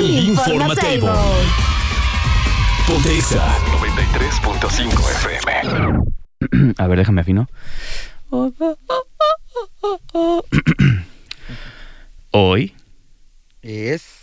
[0.00, 1.10] El Informatable.
[2.86, 6.72] Pontexa 93.5 FM.
[6.78, 7.46] A ver, déjame afino.
[12.30, 12.72] Hoy.
[13.60, 14.19] Es.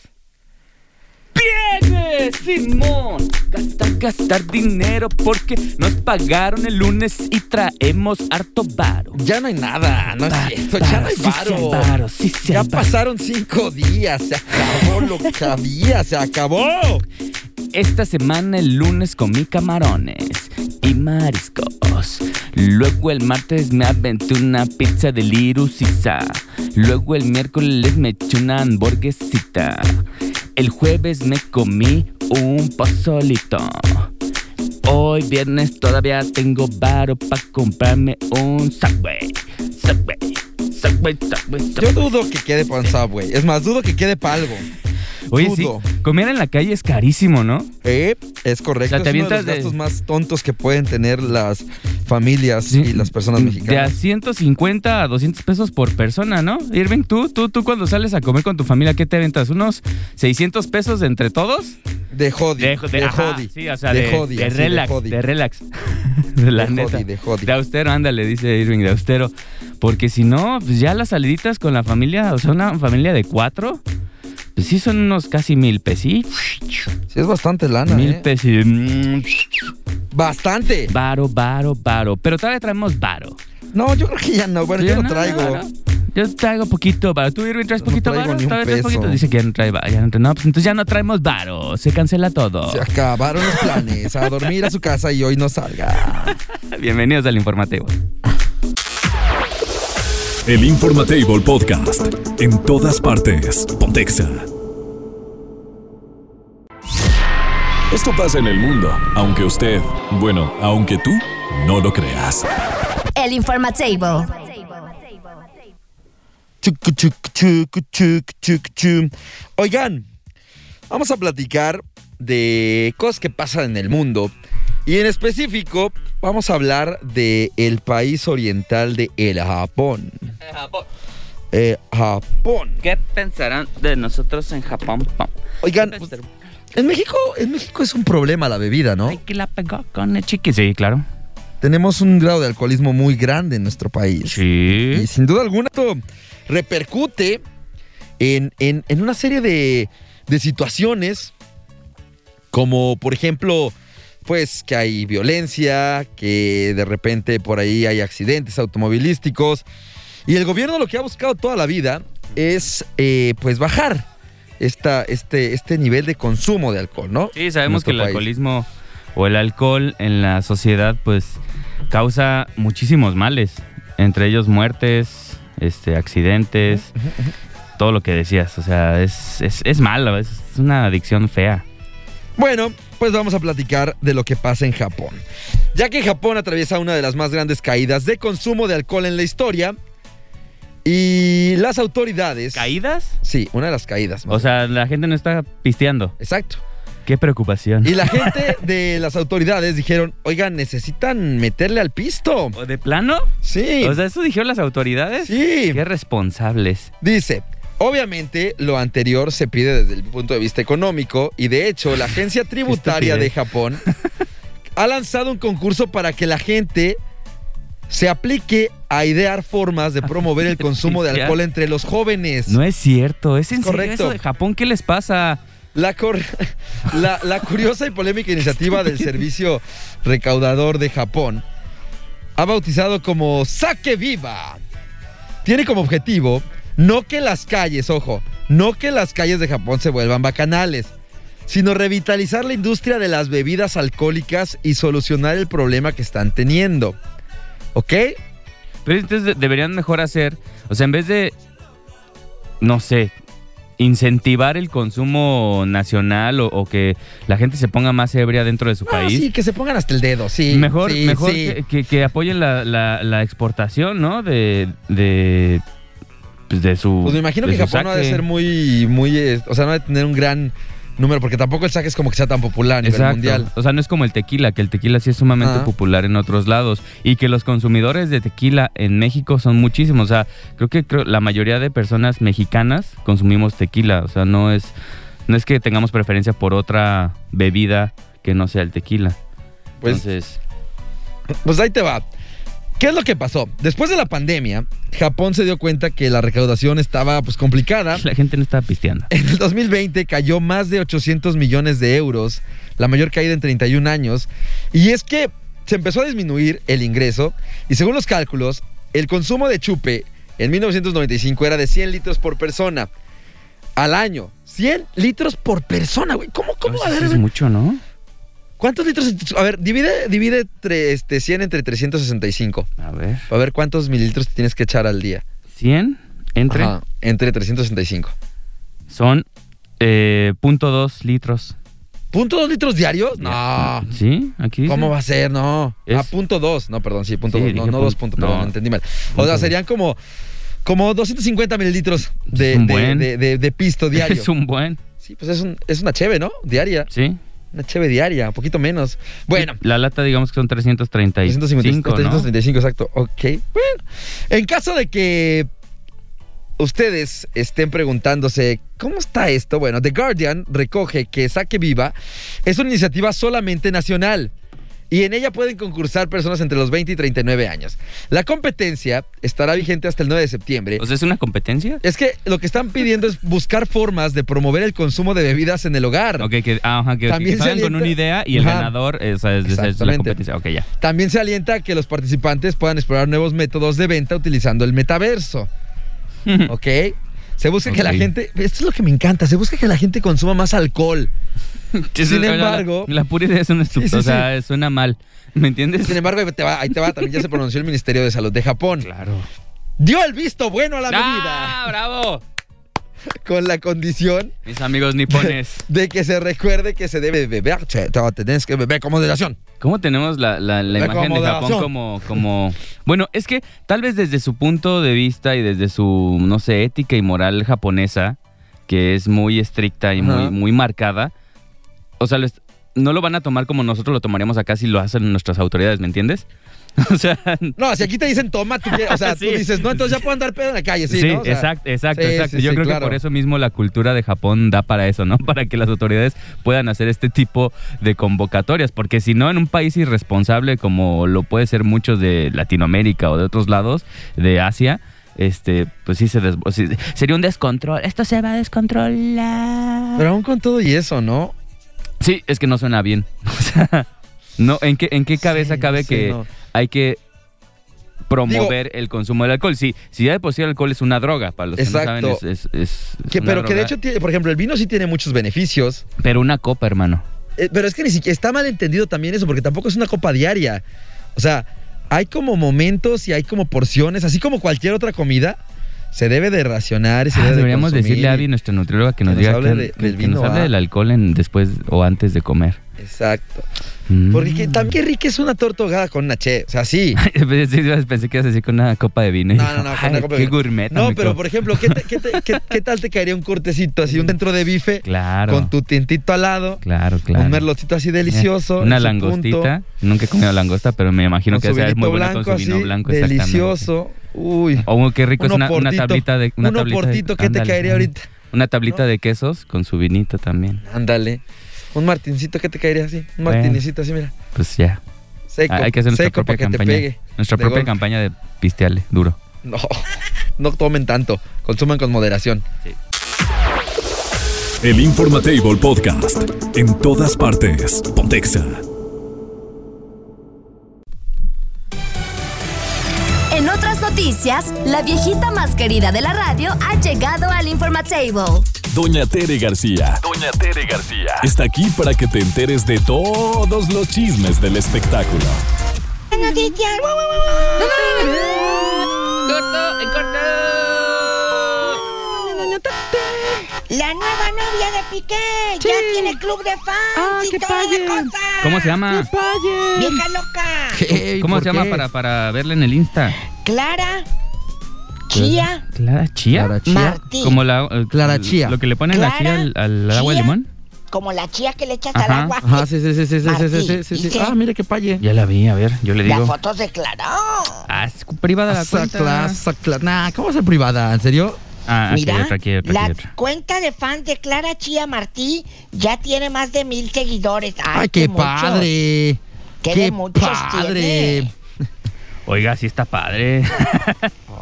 [1.81, 3.27] ¡Viene, Simón!
[3.49, 9.13] Gastar, gastar dinero porque nos pagaron el lunes y traemos harto varo.
[9.17, 12.09] Ya no hay nada, no es Va- cierto, ya no hay sí hay varo.
[12.09, 12.69] sí, sí Ya varo.
[12.69, 16.67] pasaron cinco días, se acabó lo que había, se acabó.
[17.73, 20.49] Esta semana el lunes comí camarones
[20.81, 21.67] y mariscos.
[22.53, 26.19] Luego el martes me aventé una pizza de Lirusisa.
[26.75, 29.79] Luego el miércoles me eché una hamburguesita.
[30.57, 33.59] El jueves me comí un pozolito.
[34.87, 39.31] Hoy viernes todavía tengo varo para comprarme un Subway.
[39.59, 40.17] Subway,
[40.81, 41.93] Subway, Subway, Yo Subway.
[41.93, 43.33] dudo que quede para un Subway.
[43.33, 44.55] Es más, dudo que quede para algo.
[45.29, 45.67] Oye, sí,
[46.03, 47.63] comer en la calle es carísimo, ¿no?
[47.83, 48.95] Eh, es correcto.
[48.95, 51.21] O sea, te es uno de los avientas de- gastos más tontos que pueden tener
[51.21, 51.65] las
[52.05, 53.93] familias Sí, y las personas De a mexicanas.
[53.93, 56.57] 150 a 200 pesos por persona, ¿no?
[56.73, 59.49] Irving, tú, tú, tú cuando sales a comer con tu familia, ¿qué te aventas?
[59.49, 59.83] ¿Unos
[60.15, 61.65] 600 pesos de entre todos?
[62.13, 62.61] De jodi.
[62.61, 63.49] De, ajá, jodi.
[63.49, 65.09] Sí, o sea, de, de, jodi, de relax, jodi.
[65.09, 65.59] de, relax.
[66.35, 66.91] de la De neta.
[66.93, 67.45] jodi, de jodi.
[67.45, 69.31] De austero, ándale, dice Irving, de austero.
[69.79, 73.23] Porque si no, pues ya las saliditas con la familia, o sea, una familia de
[73.23, 73.79] cuatro,
[74.57, 76.31] pues sí son unos casi mil pesitos.
[77.07, 78.21] Sí, es bastante lana, Mil ¿eh?
[78.23, 79.23] pesitos.
[80.15, 80.87] Bastante.
[80.91, 82.17] Varo, varo, varo.
[82.17, 83.37] Pero todavía traemos varo.
[83.75, 84.65] No, yo creo que ya no.
[84.65, 85.39] Bueno, yo no traigo.
[85.41, 85.69] no, no.
[86.15, 87.31] Yo traigo poquito varo.
[87.31, 88.43] ¿Tú, Irving, traes poquito traigo varo?
[88.43, 88.89] ¿Todavía traes peso.
[88.95, 89.07] poquito?
[89.11, 89.87] Dice que ya no trae varo.
[89.91, 91.77] Ya no, trae- no, pues entonces ya no traemos varo.
[91.77, 92.71] Se cancela todo.
[92.71, 94.15] Se acabaron los planes.
[94.15, 96.35] A dormir a su casa y hoy no salga.
[96.81, 97.85] Bienvenidos al informativo.
[100.47, 102.03] El Informatable Podcast
[102.39, 103.65] en todas partes.
[103.77, 104.29] Pontexa.
[107.93, 109.81] Esto pasa en el mundo, aunque usted,
[110.21, 111.11] bueno, aunque tú
[111.65, 112.45] no lo creas.
[113.13, 114.25] El Informatable.
[116.61, 119.09] Chucu, chucu, chucu, chucu, chucu, chu.
[119.57, 120.05] Oigan,
[120.87, 121.81] vamos a platicar
[122.19, 124.31] de cosas que pasan en el mundo.
[124.87, 130.11] Y en específico, vamos a hablar de el país oriental de el Japón.
[131.51, 132.75] Eh, Japón.
[132.81, 135.05] ¿Qué pensarán de nosotros en Japón?
[135.61, 136.11] Oigan, pues,
[136.75, 139.09] en México, en México es un problema la bebida, ¿no?
[139.09, 140.53] Ay, que la pegó con el chiqui.
[140.53, 141.03] Sí, claro.
[141.59, 144.31] Tenemos un grado de alcoholismo muy grande en nuestro país.
[144.31, 144.93] Sí.
[145.03, 145.95] Y sin duda alguna esto
[146.47, 147.41] repercute
[148.19, 149.89] en, en- en una serie de,
[150.27, 151.33] de situaciones
[152.51, 153.73] como por ejemplo
[154.27, 159.63] pues que hay violencia, que de repente por ahí hay accidentes automovilísticos
[160.27, 162.01] y el gobierno lo que ha buscado toda la vida
[162.35, 164.05] es eh, pues bajar
[164.59, 167.31] esta, este, este nivel de consumo de alcohol, ¿no?
[167.33, 168.07] Sí, sabemos que el país.
[168.07, 168.65] alcoholismo
[169.15, 171.39] o el alcohol en la sociedad pues
[171.89, 173.53] causa muchísimos males,
[173.97, 176.91] entre ellos muertes, este, accidentes,
[177.79, 181.63] todo lo que decías, o sea, es, es, es malo, es una adicción fea.
[182.35, 185.13] Bueno, pues vamos a platicar de lo que pasa en Japón.
[185.75, 189.17] Ya que Japón atraviesa una de las más grandes caídas de consumo de alcohol en
[189.17, 189.75] la historia
[190.83, 192.53] y las autoridades...
[192.53, 193.19] ¿Caídas?
[193.21, 194.23] Sí, una de las caídas.
[194.27, 196.15] O sea, la gente no está pisteando.
[196.19, 196.57] Exacto.
[197.05, 197.87] Qué preocupación.
[197.87, 202.47] Y la gente de las autoridades dijeron, oigan, necesitan meterle al pisto.
[202.53, 203.17] ¿O ¿De plano?
[203.41, 203.83] Sí.
[203.85, 205.27] O sea, ¿eso dijeron las autoridades?
[205.27, 205.71] sí.
[205.73, 206.91] Qué responsables.
[207.01, 207.43] Dice,
[207.79, 212.05] obviamente lo anterior se pide desde el punto de vista económico y de hecho la
[212.05, 213.29] agencia tributaria de.
[213.29, 213.79] Japón
[214.75, 216.97] ha lanzado un concurso para que la gente
[217.89, 222.47] se aplique a idear formas de promover el consumo de alcohol entre los jóvenes.
[222.49, 224.03] No es cierto, es en serio Correcto.
[224.05, 225.39] eso de Japón, ¿qué les pasa?
[225.73, 226.19] La, cor-
[226.93, 229.61] la, la curiosa y polémica iniciativa del Servicio
[230.03, 231.43] Recaudador de Japón
[232.35, 234.57] ha bautizado como Saque Viva.
[235.43, 236.41] Tiene como objetivo
[236.77, 240.87] no que las calles, ojo, no que las calles de Japón se vuelvan bacanales,
[241.45, 246.95] sino revitalizar la industria de las bebidas alcohólicas y solucionar el problema que están teniendo.
[247.73, 247.93] ¿Ok?
[248.85, 250.37] Pero entonces de- deberían mejor hacer,
[250.69, 251.33] o sea, en vez de,
[252.61, 253.11] no sé,
[253.79, 256.95] incentivar el consumo nacional o, o que
[257.27, 259.19] la gente se ponga más ebria dentro de su Ah, país.
[259.19, 260.55] sí, que se pongan hasta el dedo, sí.
[260.57, 261.45] mejor sí, mejor sí.
[261.53, 264.23] Que, que- que apoyen la, la- la exportación, ¿no?
[264.23, 265.61] De, de,
[266.47, 267.01] pues de su.
[267.03, 269.79] Pues me imagino que Japón no ha de ser muy, muy, o sea, no ha
[269.79, 270.51] de tener un gran
[270.97, 273.15] número, porque tampoco el saque es como que sea tan popular a nivel Exacto.
[273.15, 273.51] mundial.
[273.55, 276.15] O sea, no es como el tequila, que el tequila sí es sumamente popular en
[276.15, 276.81] otros lados.
[277.03, 280.05] Y que los consumidores de tequila en México son muchísimos.
[280.05, 284.01] O sea, creo que creo, la mayoría de personas mexicanas consumimos tequila.
[284.03, 284.73] O sea, no es,
[285.27, 287.93] no es que tengamos preferencia por otra bebida
[288.23, 289.15] que no sea el tequila.
[289.79, 290.39] Pues, Entonces,
[291.43, 292.03] pues ahí te va.
[292.79, 293.49] ¿Qué es lo que pasó?
[293.61, 294.65] Después de la pandemia,
[294.99, 297.97] Japón se dio cuenta que la recaudación estaba pues complicada.
[298.03, 299.05] la gente no está pisteando.
[299.09, 302.43] En el 2020 cayó más de 800 millones de euros,
[302.77, 304.29] la mayor caída en 31 años.
[304.73, 305.31] Y es que
[305.65, 307.33] se empezó a disminuir el ingreso
[307.67, 308.61] y según los cálculos,
[308.93, 310.05] el consumo de chupe
[310.37, 312.89] en 1995 era de 100 litros por persona
[313.73, 314.31] al año.
[314.45, 316.29] 100 litros por persona, güey.
[316.31, 316.81] ¿Cómo, cómo?
[316.83, 317.75] A Eso ver, es mucho, ¿no?
[318.57, 319.13] ¿Cuántos litros?
[319.37, 322.67] A ver, divide, divide tre- este, 100 entre 365.
[322.77, 323.17] A ver.
[323.29, 325.23] A ver cuántos mililitros te tienes que echar al día.
[325.55, 325.97] 100
[326.33, 328.09] entre Ajá, entre 365.
[328.87, 329.25] son
[329.79, 331.55] eh, punto dos litros.
[332.09, 333.19] ¿Punto dos litros diarios?
[333.19, 333.85] No.
[333.91, 334.33] ¿Sí?
[334.39, 334.71] Aquí dice.
[334.73, 335.29] ¿Cómo va a ser?
[335.29, 335.75] No.
[335.85, 336.69] Es- Ah, punto dos.
[336.69, 337.53] No, perdón, sí, punto Sí, dos.
[337.53, 338.27] No, no dos puntos, no.
[338.27, 338.81] perdón, entendí mal.
[339.13, 339.95] O Punto sea, serían como,
[340.63, 342.97] como 250 mililitros de, Es un de, buen.
[342.97, 344.19] de- de- de pisto diario.
[344.19, 344.79] Es un buen.
[344.97, 346.31] Sí, pues es, un, es una cheve, ¿no?
[346.43, 346.85] Diaria.
[346.89, 347.17] Sí.
[347.53, 348.99] Una cheve diaria, un poquito menos.
[349.27, 349.55] Bueno.
[349.61, 351.39] La lata, digamos que son 335.
[351.39, 351.93] 350, ¿no?
[351.93, 352.89] 335, exacto.
[352.93, 353.41] Ok.
[353.53, 353.83] Bueno,
[354.29, 355.47] en caso de que
[356.57, 359.59] ustedes estén preguntándose, ¿cómo está esto?
[359.59, 361.93] Bueno, The Guardian recoge que Saque Viva
[362.45, 364.31] es una iniciativa solamente nacional
[364.89, 367.77] y en ella pueden concursar personas entre los 20 y 39 años.
[368.09, 370.77] La competencia estará vigente hasta el 9 de septiembre.
[370.81, 371.79] O sea, ¿es una competencia?
[371.83, 375.65] Es que lo que están pidiendo es buscar formas de promover el consumo de bebidas
[375.65, 376.21] en el hogar.
[376.21, 378.55] Ok, que, ah, También que se salgan con alienta- una idea y el Ajá.
[378.55, 380.35] ganador es, es- es la competencia.
[380.53, 380.65] Ya.
[380.79, 384.73] También se alienta a que los participantes puedan explorar nuevos métodos de venta utilizando el
[384.73, 385.47] metaverso.
[386.49, 386.67] ¿Ok?
[387.37, 389.77] Se busca que la gente, esto es lo que me encanta, se busca que la
[389.77, 391.09] gente consuma más alcohol.
[391.93, 393.91] Sin la- embargo- La, pura idea es una Sí, estupidez.
[393.91, 394.97] sí, o sea, suena mal.
[395.33, 395.85] ¿Me entiendes?
[395.87, 398.11] Sin embargo, ahí te va, ahí te va, también ya se pronunció el Ministerio de
[398.11, 398.81] Salud de Japón.
[398.81, 399.21] Claro.
[399.77, 402.23] Dio el visto bueno a la ¡Ah, medida bravo!
[403.25, 405.49] con la condición Mis amigos nipones.
[405.67, 409.37] de que se recuerde que se debe beber, che, te tenés que beber con moderación.
[409.59, 412.53] ¿Cómo tenemos la, la- la imagen de Japón como, como...
[412.85, 416.63] Bueno, es que tal vez desde su punto de vista y desde su, no sé,
[416.63, 418.17] ética y moral japonesa,
[418.67, 421.11] que es muy estricta y muy, muy marcada,
[421.97, 422.19] o sea,
[422.75, 425.79] no lo van a tomar como nosotros lo tomaríamos acá si lo hacen nuestras autoridades,
[425.79, 426.27] ¿me entiendes?
[426.91, 427.17] O sea...
[427.57, 429.25] No, si aquí te dicen toma, tú, o sea, Sí.
[429.31, 431.21] tú dices, no, entonces ya puedo andar pedo en la calle, sí, Sí, ¿no?
[431.21, 432.37] O sea, exacto, exacto, sí, exacto.
[432.37, 432.79] sí, Yo creo claro.
[432.81, 435.17] que por eso mismo la cultura de Japón da para eso, ¿no?
[435.25, 437.51] Para que las autoridades puedan hacer este tipo
[437.81, 442.29] de convocatorias, porque si no, en un país irresponsable como lo puede ser muchos de
[442.33, 443.83] Latinoamérica o de otros lados
[444.15, 444.79] de Asia,
[445.17, 446.35] este, pues sí se des-
[446.93, 447.81] sería un descontrol.
[447.83, 449.97] Esto se va a descontrolar.
[449.97, 451.33] Pero aún con todo y eso, ¿no?
[451.99, 453.05] Sí, es que no suena bien.
[453.25, 453.87] O sea,
[454.37, 456.27] no, ¿en qué, en qué cabeza Sí, cabe sí, que no.
[456.57, 456.97] Hay que
[458.07, 459.55] promover el consumo del alcohol?
[459.55, 461.71] Sí, si ya de por sí el alcohol es una droga, para los que no
[461.71, 462.27] saben, Exacto.
[462.27, 464.55] es, es- es- es Que, una pero que de hecho, tiene, por ejemplo, el vino
[464.57, 465.85] sí tiene muchos beneficios.
[466.03, 467.03] Pero una copa, hermano.
[467.37, 469.87] Eh, pero es que ni siquiera está mal entendido también eso, porque tampoco es una
[469.87, 470.63] copa diaria.
[471.15, 471.45] O sea,
[471.89, 475.37] hay como momentos y hay como porciones, así como cualquier otra comida,
[475.91, 478.91] se debe de racionar y se Ah, debe de deberíamos decirle a Abby, nuestra nutrióloga,
[478.93, 480.91] que que nos nos diga hable que, de- que- del que nos hable del alcohol
[480.91, 482.55] en, después o antes de comer.
[482.79, 483.41] Exacto.
[483.89, 484.11] Mm.
[484.11, 486.45] Porque que- también qué rica es una torta ahogada con una che.
[486.47, 486.93] O sea, sí.
[487.15, 487.25] Sí,
[487.87, 489.33] pensé que ibas a decir con una copa de vino.
[489.33, 490.37] No, no, no, con "Ay, una copa de qué vino".
[490.37, 490.71] gourmet.
[490.71, 490.95] No, amigo".
[490.95, 493.97] pero por ejemplo, ¿qué, te- qué te- qué- qué tal te caería un cortecito así,
[493.99, 495.33] un dentro de bife Claro.
[495.33, 496.59] con tu tintito al lado?
[496.61, 497.25] Claro, claro.
[497.25, 498.59] Un merlotito así delicioso.
[498.61, 499.61] Una langostita.
[499.61, 502.43] punto, Nunca he comido langosta, pero me imagino con que sea muy blanco con su
[502.45, 502.91] vino así, blanco.
[502.91, 503.91] delicioso.
[504.19, 504.61] Uy.
[504.65, 506.33] O qué rico es una, una tablita de.
[506.37, 508.01] Una uno tablita de- portito, ¿qué te caería ahorita?
[508.33, 508.89] Una tablita ¿No?
[508.89, 510.61] de quesos con su vinito también.
[510.73, 511.21] Ándale.
[511.75, 513.05] Un martincito, ¿qué te caería así?
[513.17, 513.41] Un Bueno.
[513.43, 514.11] martincito así, mira.
[514.33, 514.81] Pues ya.
[515.27, 515.53] Seco.
[515.53, 516.77] Ah, Hay que hacer nuestra seco propia para que te campaña.
[516.77, 516.99] pegue.
[517.17, 517.65] Nuestra de propia golpe.
[517.65, 519.17] campaña de pisteale, duro.
[519.43, 519.57] No,
[520.39, 521.21] no tomen tanto.
[521.43, 522.41] Consuman con moderación.
[524.63, 526.17] El Informatable Podcast.
[526.55, 527.83] En todas partes.
[527.95, 528.43] Pontexa.
[533.97, 538.21] Noticias, la viejita más querida de la radio ha llegado al Informatable.
[538.75, 539.99] Doña Tere García.
[540.03, 541.15] Doña Tere García.
[541.23, 545.25] Está aquí para que te enteres de todos los chismes del espectáculo.
[546.11, 546.79] Noticias.
[549.27, 549.79] ¡Corto!
[549.81, 550.37] ¡En corto!
[553.69, 555.15] La nueva novia de Piqué
[555.59, 557.79] ya tiene club de fans Ah, y qué toda padre.
[557.85, 558.17] la cosa.
[558.43, 559.07] ¿Cómo se llama?
[559.79, 560.67] Vieja loca.
[560.77, 561.19] ¿Qué?
[561.21, 561.69] ¿Cómo ¿Por se llama qué?
[561.71, 563.13] para, para verla en el Insta?
[563.43, 564.05] Clara,
[565.09, 566.45] Chía, ¿Clara Chía?
[566.45, 566.73] Clara Chía.
[566.73, 567.23] Martí.
[567.23, 567.67] Como la...
[567.69, 568.49] eh, Clara Chía.
[568.49, 570.23] Lo que le ponen así Clara al, al agua de Chía.
[570.23, 570.47] limón.
[570.89, 572.23] Como la chía que le echas al Ajá.
[572.23, 572.37] agua.
[572.41, 574.03] Ajá, sí, sí, sí, sí, sí, sí, sí, sí, sí, sí.
[574.07, 574.97] dice- Ah, mire qué paye.
[575.01, 576.27] Ya la vi, a ver, yo le Las digo.
[576.27, 577.05] fotos de Clara.
[577.67, 579.27] Ah, es privada la cuenta.
[579.27, 579.79] Sacla.
[579.79, 580.93] Nah, ¿cómo va a ser privada?
[580.93, 581.37] ¿En serio?
[581.67, 583.13] Ah, aquí hay Mira, otra, aquí hay otra, la aquí hay otra.
[583.15, 587.55] cuenta de fans de Clara Chía Martí ya tiene más de mil seguidores.
[587.59, 589.19] Ay, ¡Ay, qué padre!
[589.61, 590.73] Qué ¡Qué de muchos padre!
[590.81, 591.31] tiene.
[592.25, 593.43] Oiga, sí está padre.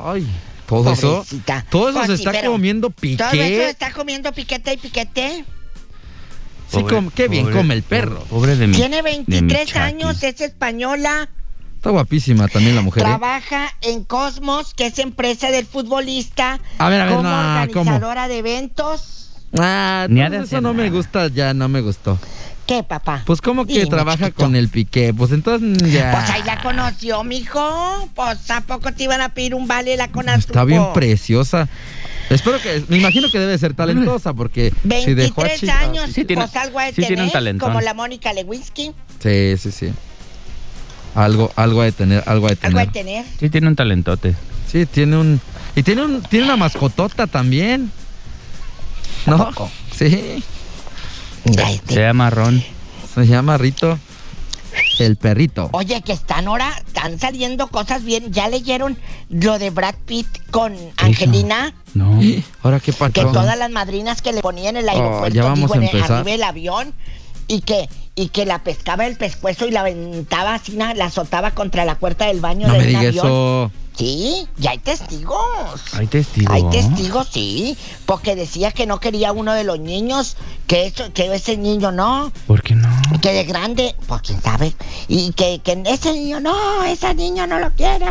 [0.03, 0.27] Ay,
[0.67, 1.25] todo eso.
[1.69, 5.45] Todo eso Pues se está pero comiendo Todo eso está comiendo piquete y piquete.
[6.71, 8.21] Sí, com- qué bien pobre- come el perro.
[8.23, 8.75] Pobre de mí.
[8.75, 11.29] Tiene 23 años, es española,
[11.85, 13.03] Está guapísima también la mujer.
[13.03, 13.05] ¿eh?
[13.05, 17.81] trabaja en Cosmos, que es empresa del futbolista, A ver, a ver, como no, ¿cómo?
[17.91, 19.29] organizadora de eventos.
[19.55, 22.17] Ah, Ni eso no me gusta, ya no me gustó.
[22.65, 23.21] ¿Qué, papá?
[23.27, 24.45] Pues como que Dime, trabaja chiquito.
[24.45, 26.11] con el piqué, pues entonces ya.
[26.11, 28.09] Pues ahí la conoció, mijo.
[28.15, 30.39] Pues ¿a poco te iban a pedir un vale la conoció?
[30.39, 31.69] Está bien preciosa.
[32.31, 34.73] Espero que, me imagino que debe ser talentosa porque
[35.03, 37.17] si dejó a 23 Chica- años, Sí tiene- pues algo a de sí tiene un
[37.27, 37.69] tener, talentón.
[37.69, 39.93] como la Mónica Lewinsky, Sí, sí, sí.
[41.15, 42.87] Algo, algo ha de tener, algo ha de algo a tener.
[42.87, 42.91] de
[43.23, 43.25] tener.
[43.39, 44.35] Sí, tiene un talentote.
[44.71, 45.39] Sí, tiene un.
[45.75, 47.91] Y tiene un, tiene una mascotota también.
[49.25, 49.49] ¿No?
[49.95, 50.43] Sí.
[51.45, 51.93] Este.
[51.95, 52.63] Se llama Ron.
[53.13, 53.97] Se llama Rito.
[54.99, 55.69] El perrito.
[55.71, 58.33] Oye, que están ahora, están saliendo cosas bien.
[58.33, 58.97] ¿Ya leyeron
[59.29, 61.73] lo de Brad Pitt con Angelina?
[61.93, 62.19] No.
[62.61, 63.31] Ahora qué Que pasó.
[63.31, 65.83] todas las madrinas que le ponían en el aeropuerto, Oh, ya vamos digo, a en
[65.83, 66.11] el- empezar.
[66.17, 66.93] arriba del avión,
[67.47, 71.83] y que, y que la pescaba el pescuezo y la aventaba así, la azotaba contra
[71.85, 73.25] la puerta del baño No de me un diga avión.
[73.25, 73.71] eso.
[73.97, 75.37] Sí, ya hay testigos.
[75.93, 76.53] Hay testigos.
[76.53, 80.35] Hay testigos, sí, porque decía que no quería uno de los niños,
[80.67, 82.89] que eso, que ese niño no, ¿Por qué no?
[83.21, 84.75] que de grande, pues quién sabe,
[85.07, 88.05] y que, que ese niño no, ese niño no lo quiero,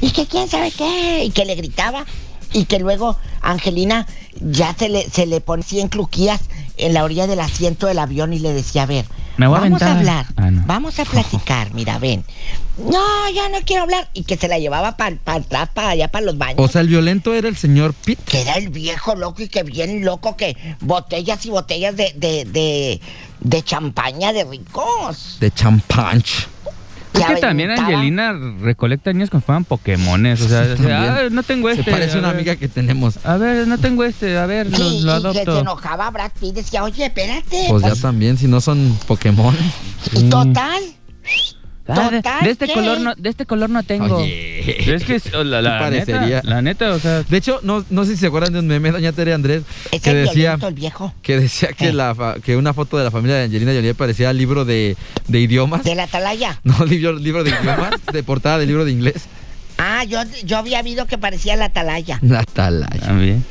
[0.00, 2.06] y que quién sabe qué, y que le gritaba,
[2.54, 4.06] y que luego Angelina
[4.40, 6.40] ya se le, se le ponía en cluquías
[6.78, 9.04] en la orilla del asiento del avión y le decía, a ver,
[9.42, 10.16] Me voy a vamos a, aventar".
[10.18, 10.62] hablar, Ah, no.
[10.66, 12.24] vamos a platicar, mira, ven.
[12.78, 14.08] No, ya no quiero hablar.
[14.14, 16.56] Y que se la llevaba para atrás, para allá, para los baños.
[16.58, 18.18] O sea, el violento era el señor Pitt.
[18.24, 22.44] que era el viejo loco y que bien loco que botellas y botellas de, de,
[22.46, 23.00] de,
[23.40, 25.36] de champaña de ricos.
[25.40, 26.48] De champanch.
[27.14, 27.70] Es Que que también.
[27.70, 30.40] Angelina recolecta niños si fueran Pokémones.
[30.40, 31.84] O sea, ah, no tengo este.
[31.84, 32.36] Se parece a una ver.
[32.36, 33.18] amiga que tenemos.
[33.24, 34.38] A ver, no tengo este.
[34.38, 35.60] A ver, lo, Sí, lo y que se adopto.
[35.60, 37.66] enojaba Brad Pitt decía, oye, espérate.
[37.68, 39.54] Pues ya pues, también, si no son Pokémon.
[40.12, 40.82] y total,
[41.88, 42.10] Ah,
[42.44, 42.74] de, este ¿qué?
[42.74, 44.18] color no, de este color no tengo.
[44.18, 44.94] Oye.
[44.94, 48.04] Es que es- la, la ¿Qué neta, la neta, o sea, De hecho, no, no
[48.04, 50.74] sé si se acuerdan de un meme, doña Tere Andrés, es que el decía el
[50.74, 51.12] viejo.
[51.22, 51.92] que decía que, Eh.
[51.92, 54.96] la que una foto de la familia de Angelina Jolie parecía libro de,
[55.26, 55.82] de idiomas.
[55.82, 56.60] De la atalaya.
[56.64, 59.24] No, libro, libro de idiomas, de portada de libro de inglés.
[59.78, 62.20] Ah, yo, yo había visto que parecía la atalaya.
[62.22, 63.00] La atalaya.
[63.00, 63.44] también.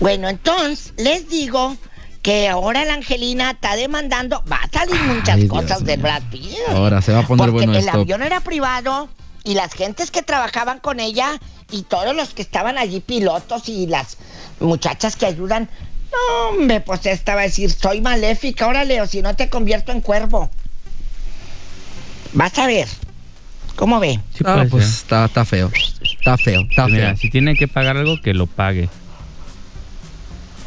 [0.00, 1.76] Bueno, entonces, les digo
[2.22, 6.02] que ahora la Angelina está demandando, va a salir muchas Ay, cosas de mío.
[6.04, 6.56] Brad Pitt.
[6.68, 7.98] Ahora se va a poner Porque bueno el esto.
[8.00, 9.08] avión era privado
[9.44, 11.30] y las gentes que trabajaban con ella
[11.70, 14.18] y todos los que estaban allí, pilotos y las
[14.60, 15.70] muchachas que ayudan,
[16.12, 19.92] no, hombre, pues esta va a decir, soy maléfica, órale, o si no te convierto
[19.92, 20.50] en cuervo.
[22.32, 22.88] Vas a ver.
[23.76, 24.20] ¿Cómo ve?
[24.34, 24.94] Sí Ah, puede pues ser.
[24.94, 25.70] está, está feo.
[26.02, 27.16] Está feo, está mira, feo.
[27.16, 28.88] si tiene que pagar algo, que lo pague.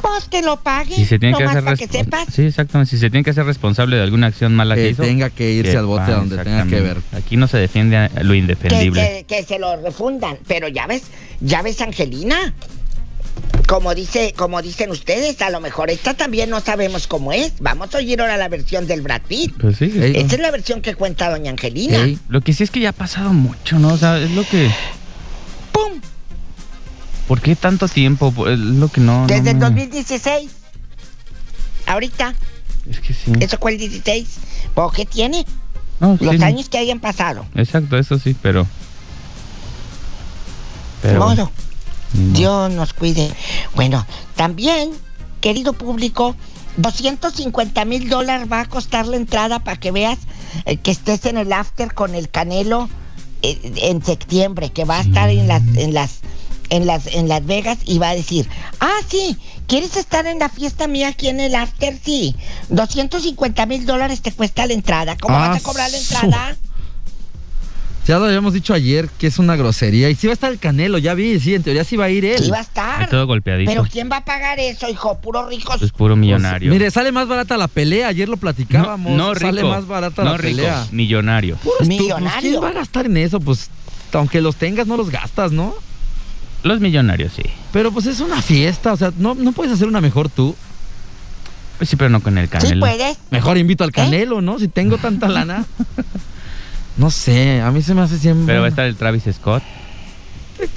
[0.03, 0.95] Pues que lo pague.
[0.95, 2.27] Si se tiene que hacer para que sepas.
[2.31, 2.91] Sí, exactamente.
[2.91, 5.01] Si se tiene que hacer responsable de alguna acción mala que, Que hizo.
[5.03, 6.97] tenga que irse que al bote pague, donde tenga que ver.
[7.13, 9.25] Aquí no se defiende a lo indefendible.
[9.27, 10.37] que- que se lo refundan.
[10.47, 11.03] Pero ya ves,
[11.39, 12.53] ya ves, Angelina.
[13.67, 17.53] Como dice, como dicen ustedes, a lo mejor esta también no sabemos cómo es.
[17.61, 19.53] Vamos a oír ahora la versión del Brad Pitt.
[19.59, 19.85] Pues sí.
[19.85, 20.17] Ey.
[20.17, 22.03] Esa es la versión que cuenta doña Angelina.
[22.03, 23.93] Ey, Lo que sí es que ya ha pasado mucho, ¿no?
[23.93, 24.69] O sea, es lo que.
[25.71, 25.99] ¡Pum!
[27.33, 28.31] ¿Por qué tanto tiempo?
[28.47, 29.25] Es lo que no.
[29.25, 30.51] Desde el me- 2016.
[31.87, 32.35] Ahorita,
[32.87, 33.31] Es que sí.
[33.39, 34.27] eso fue el 16.
[34.75, 35.43] ¿Por qué tiene?
[35.99, 37.47] No, Los sí, años que hayan pasado.
[37.55, 38.67] Exacto, eso sí, pero.
[41.01, 41.19] De Pero.
[41.21, 41.51] modo.
[42.33, 43.31] Dios nos cuide.
[43.73, 44.91] Bueno, también,
[45.41, 46.35] querido público,
[46.77, 50.19] 250 mil dólares va a costar la entrada para que veas
[50.65, 52.89] eh, que estés en el after con el Canelo
[53.41, 56.19] eh, en septiembre, que va a estar en las, en las,
[56.75, 58.47] en Las, en Las Vegas y va a decir,
[58.79, 59.37] ah, sí,
[59.67, 61.97] ¿quieres estar en la fiesta mía aquí en el after?
[62.03, 62.35] Sí,
[62.69, 65.15] 250 mil dólares te cuesta la entrada.
[65.17, 66.57] ¿Cómo Ah, vas a cobrar la entrada?
[68.05, 70.09] Ya lo habíamos dicho ayer que es una grosería.
[70.09, 72.09] Y sí va a estar el Canelo, ya vi, sí, en teoría sí va a
[72.09, 72.43] ir él.
[72.43, 73.09] Sí va a Ahí estar.
[73.09, 73.71] todo golpeadito.
[73.71, 75.19] Pero ¿quién va a pagar eso, hijo?
[75.19, 75.81] Puro ricos.
[75.81, 76.69] Es puro millonario.
[76.69, 79.13] Mire, sale más barata la pelea, ayer lo platicábamos.
[79.15, 79.45] no rico.
[79.45, 80.85] Sale más barata no la rico, pelea.
[80.91, 81.55] millonario.
[81.57, 82.49] Puros tú, pues, Millonario.
[82.49, 83.39] ¿Quién va a gastar en eso?
[83.39, 83.69] Pues
[84.11, 85.73] aunque los tengas, no los gastas, ¿no?
[86.63, 87.43] Los millonarios, sí.
[87.71, 90.55] Pero pues es una fiesta, o sea, no, no puedes hacer una mejor tú.
[91.77, 92.79] Pues sí, pero no con el Sí canelo.
[92.85, 93.17] puedes.
[93.31, 93.93] Mejor invito al ¿Eh?
[93.93, 94.59] Canelo, ¿no?
[94.59, 95.65] Si tengo tanta lana.
[96.95, 98.45] No sé, a mí se me hace siempre.
[98.45, 99.63] pero va a estar el Travis Scott.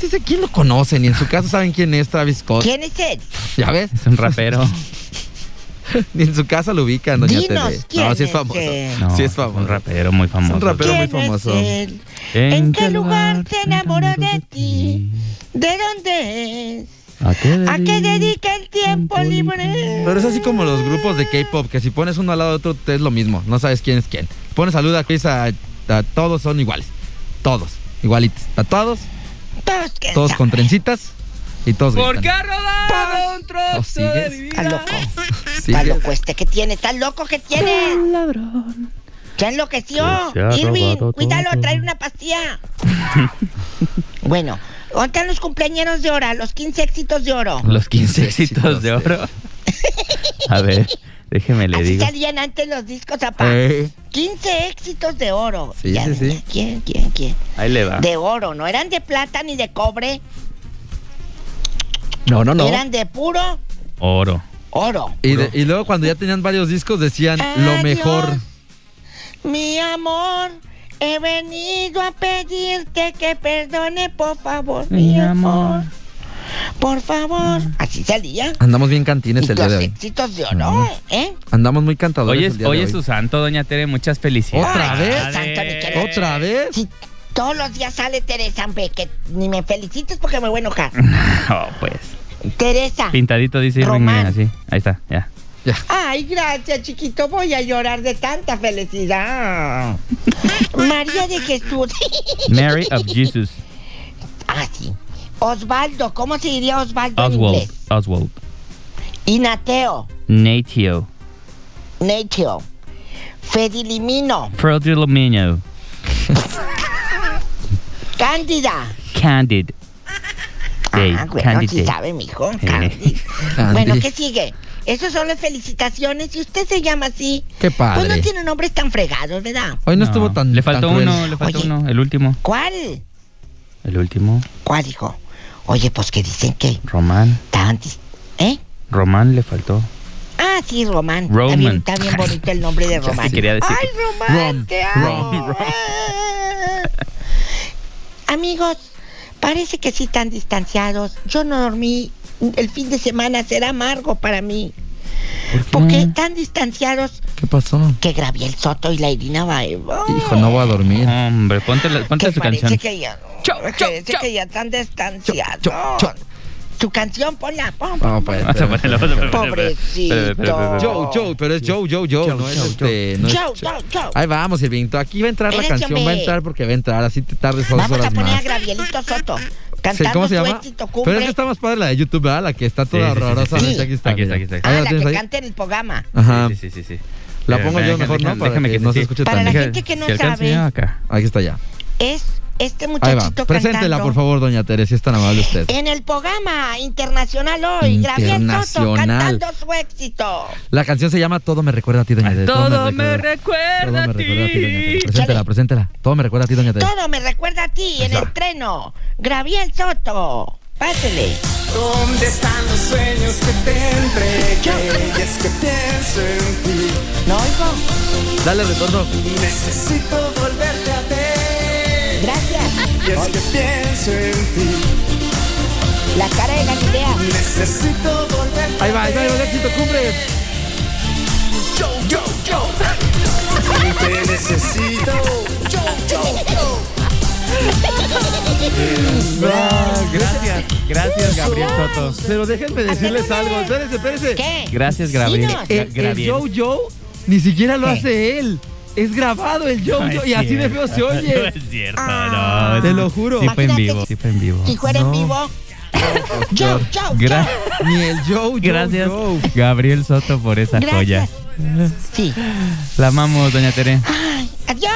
[0.01, 0.99] Dice, ¿quién lo conoce?
[0.99, 2.63] Ni en su casa saben quién es Travis Scott.
[2.63, 3.21] ¿Quién es él?
[3.59, 3.93] ¿Ya ves?
[3.93, 4.67] Es un rapero.
[6.15, 7.81] Ni en su casa lo ubican, doña Dinos, Tere.
[7.89, 8.61] ¿quién No, sí es famoso.
[8.61, 8.91] él?
[9.01, 9.67] No, sí es Un famoso.
[9.67, 10.55] rapero muy famoso.
[10.55, 11.55] Un rapero muy ¿Quién famoso.
[11.55, 12.01] es él?
[12.35, 15.11] ¿En qué lugar se enamoró de ti?
[15.53, 16.89] ¿De dónde es?
[17.25, 20.03] ¿A qué, ¿A qué dedica el tiempo libre?
[20.05, 22.69] Pero es así como los grupos de K-pop, que si pones uno al lado de
[22.69, 24.29] otro es lo mismo, no sabes quién es quién.
[24.55, 26.87] Pones salud a Chris, a, a todos son iguales.
[27.43, 27.71] Todos,
[28.03, 28.43] igualitos.
[28.57, 28.99] A todos,
[29.65, 30.39] Todos, ¿quién todos sabe?
[30.39, 31.13] con trencitas
[31.67, 34.71] y todos ¿Por qué ha rodado un ¿Oh, trozo de mi Está vida?
[34.71, 34.87] loco.
[35.63, 35.79] Sigue.
[35.79, 36.75] Está loco este que tiene.
[36.75, 37.73] Está loco que tiene.
[38.11, 38.91] Ladrón.
[39.37, 40.05] ¿Se enloqueció?
[40.33, 42.59] Que se Irving, cuídalo, trae una pastilla.
[44.23, 44.59] bueno,
[44.93, 46.33] ¿dónde están los cumpleañeros de oro?
[46.35, 47.61] Los 15 éxitos de oro.
[47.65, 49.29] Los 15 éxitos de oro.
[50.49, 50.87] A ver,
[51.31, 52.05] déjeme le Así digo.
[52.07, 53.45] salían antes los discos, apá.
[53.49, 55.75] Eh, 15 éxitos de oro.
[55.83, 56.29] Sí, sí, sí.
[56.31, 57.35] ya, ¿Quién, quién, quién?
[57.59, 57.99] Ahí le va.
[58.01, 60.21] De oro, no eran de plata ni de cobre,
[62.27, 62.67] no, no, no.
[62.69, 63.59] eran de puro
[63.99, 64.43] Oro.
[64.71, 65.15] oro.
[65.23, 68.37] Y, de- y luego cuando ya tenían varios discos decían lo mejor.
[69.43, 70.51] Mi amor,
[71.01, 74.87] he venido a pedirte que perdone, por favor.
[74.91, 75.53] Mi, Mi amor.
[75.77, 75.85] amor.
[76.79, 77.61] Por favor.
[77.79, 78.53] Así salía.
[78.61, 79.85] Andamos bien cantines Y el día de los hoy.
[79.87, 81.33] éxitos de oro, ¿eh?
[81.51, 83.87] Andamos muy cantadores Hoy el de hoy su santo, doña Tere.
[83.87, 84.69] Muchas felicidades.
[84.71, 85.33] ¿Otra Ay, vez?
[85.35, 86.69] santo, ¿Otra vez?
[86.73, 86.89] Si
[87.33, 90.93] todos los días sale Teresa, hombre, que ni me felicites porque me voy a enojar.
[91.51, 91.93] Oh, pues.
[92.57, 93.11] Teresa.
[93.11, 94.27] Pintadito dice Román.
[94.27, 94.49] así.
[94.71, 95.29] Ahí está, ya.
[95.89, 97.29] Ay, gracias, chiquito.
[97.29, 99.97] Voy a llorar de tanta felicidad.
[100.77, 101.91] María de Jesús.
[102.51, 103.51] Mary of Jesus.
[104.47, 104.93] ah, sí.
[105.41, 107.55] Osvaldo, ¿cómo se diría Osvaldo en Oswald.
[107.55, 107.71] inglés?
[107.91, 108.31] Oswald.
[109.27, 111.09] Inateo, Natio.
[111.99, 112.63] Natio,
[113.43, 115.61] Fedilimino, Frodilomino.
[118.19, 118.87] Cándida.
[119.21, 119.71] Candid.
[120.97, 121.87] Ey, ah, bueno, sí Day.
[121.87, 122.51] sabe, mijo.
[122.53, 122.59] Eh.
[122.65, 123.17] Candy.
[123.57, 123.73] Candy.
[123.73, 124.55] Bueno, ¿qué sigue?
[124.87, 126.35] Esas son las felicitaciones.
[126.37, 127.45] Y usted se llama así.
[127.59, 128.21] Qué Pues no padre.
[128.23, 129.79] tiene nombres tan fregados, ¿verdad?
[129.85, 131.09] Hoy no, estuvo tan Le faltó tan cruel.
[131.09, 131.67] uno, le faltó Oye.
[131.67, 131.89] uno.
[131.89, 132.37] El último.
[132.43, 132.73] ¿Cuál?
[133.85, 134.41] El último.
[134.65, 135.17] ¿Cuál, hijo?
[135.67, 137.31] Oye, pues que dicen que Román.
[137.47, 137.79] estaban...
[137.81, 137.99] dis-
[138.39, 138.59] ¿Eh?
[138.91, 139.83] Román le faltó.
[140.39, 141.29] Ah, sí, Román.
[141.29, 141.51] Roman.
[141.51, 143.31] Está bien, está bien bonito el nombre de Ya Román.
[143.33, 143.77] quería decir.
[143.81, 143.89] Ay,
[144.29, 145.33] Román, Rom, te amo.
[145.33, 145.57] Rom, Rom.
[148.29, 148.77] Amigos,
[149.41, 151.17] parece que sí están distanciados.
[151.27, 152.11] Yo no dormí.
[152.57, 154.73] El fin de semana será amargo para mí.
[155.53, 155.67] ¿Por qué?
[155.71, 157.81] Porque están distanciados ¿Qué pasó?
[158.01, 160.05] que Graviel Soto y la Irina Baeva.
[160.15, 161.07] Hijo, no voy a dormir.
[161.09, 162.79] Hombre, ponte, la- ponte que su parece canción.
[162.81, 165.63] que ya, Chau, chau, que ya están distanciados.
[165.63, 166.15] Chau, chau, chau.
[166.79, 167.99] Su canción, ponla, pon.
[168.03, 169.31] No, pues, Vamos a ponerlo, vamos a ponerlo.
[169.31, 170.15] Pobrecito.
[170.81, 173.17] Joe, Joe, pero es Joe, Joe, Joe, Joe, no es Joe, este.
[173.19, 174.11] no es- Chau, chau, chau.
[174.15, 174.99] Ahí vamos, Irvingto.
[174.99, 177.03] Aquí va a entrar la canción, va a entrar porque va a entrar.
[177.05, 178.45] Así te tardes dos Vamos a horas poner a más.
[178.45, 179.37] Gravielito Soto
[179.83, 180.49] cantando ¿Cómo se llama?
[180.51, 182.43] éxito Pero es que está más padre la de YouTube, ¿verdad?
[182.43, 183.75] La que está toda Sí, sí, sí, sí, horrorosamente.
[183.77, 183.81] sí.
[183.83, 184.11] Aquí está.
[184.11, 184.57] Aquí está, aquí está.
[184.57, 185.15] Ahí Ah, la la tienes que ahí.
[185.15, 186.05] canta en el programa.
[186.13, 186.49] Ajá.
[186.49, 186.99] Sí, sí, sí, sí.
[187.47, 188.37] La pongo yo mejor, ¿no?
[188.37, 189.63] Para déjame que que no se escuche Para tan la bien.
[189.65, 190.55] gente que no sabe.
[191.09, 191.59] Aquí está ya.
[192.01, 192.25] Es
[192.59, 192.99] este Ahí va.
[193.15, 194.05] muchachito Preséntela, cantando.
[194.05, 195.65] por favor, doña Teresa, si es tan amable usted.
[195.69, 198.31] En el programa internacional hoy, Graviel
[198.67, 199.07] Soto Internacional.
[199.39, 200.47] cantando su éxito.
[200.71, 202.53] La canción se llama Todo me recuerda a ti, doña Teresa.
[202.53, 204.99] Todo me Todo recuerda me a recuerda a ti.
[205.05, 205.91] Preséntela, preséntela.
[206.03, 206.93] Todo me recuerda a ti, doña Teresa.
[206.95, 208.95] Todo me recuerda a ti en el estreno.
[209.19, 210.59] Graviel Soto.
[210.79, 211.35] Pásele.
[211.73, 214.59] ¿Dónde están los sueños que te entregué?
[215.17, 216.91] Y es que pienso en ti.
[217.27, 218.45] ¿No oigo?
[218.45, 219.05] Dale retorno.
[219.41, 220.76] Necesito volverte a ver.
[222.23, 222.73] Gracias.
[223.07, 224.69] Y es que pienso en ti.
[226.17, 227.15] La cara de Galilea.
[227.17, 230.13] Necesito volverte Ahí va, ahí va, ahí va, el éxito cumbre.
[231.79, 232.71] Yo, yo, yo.
[234.01, 235.13] Te necesito.
[235.71, 236.21] Yo, yo,
[236.53, 236.97] yo.
[240.13, 242.15] Gracias, gracias, Gabriel Soto.
[242.27, 243.61] Pero déjenme decirles algo.
[243.61, 244.35] Espérense, espérense.
[244.35, 244.65] ¿Qué?
[244.73, 245.55] Gracias, Gabriel.
[245.69, 246.31] El, el Gabriel.
[246.31, 246.79] Joe Joe
[247.27, 247.93] ni siquiera lo ¿Qué?
[247.93, 248.61] hace él.
[248.97, 251.01] Es grabado el Joe No y así de feo se.
[251.01, 251.49] No oye.
[251.49, 252.73] es cierto, Ah.
[252.77, 252.83] no.
[252.83, 253.41] Te lo juro.
[253.41, 254.63] Sí fue en vivo, sí fue en vivo.
[254.67, 255.07] Si fuera No.
[255.07, 255.51] en vivo,
[256.59, 257.47] Joe, Joe, Gra-
[257.85, 259.41] Ni el Joe, Joe, Gracias, Joe.
[259.55, 261.29] Gabriel Soto, por esa joya.
[262.13, 262.35] Sí.
[262.99, 264.01] La amamos, doña Tere.
[264.67, 264.93] Adiós.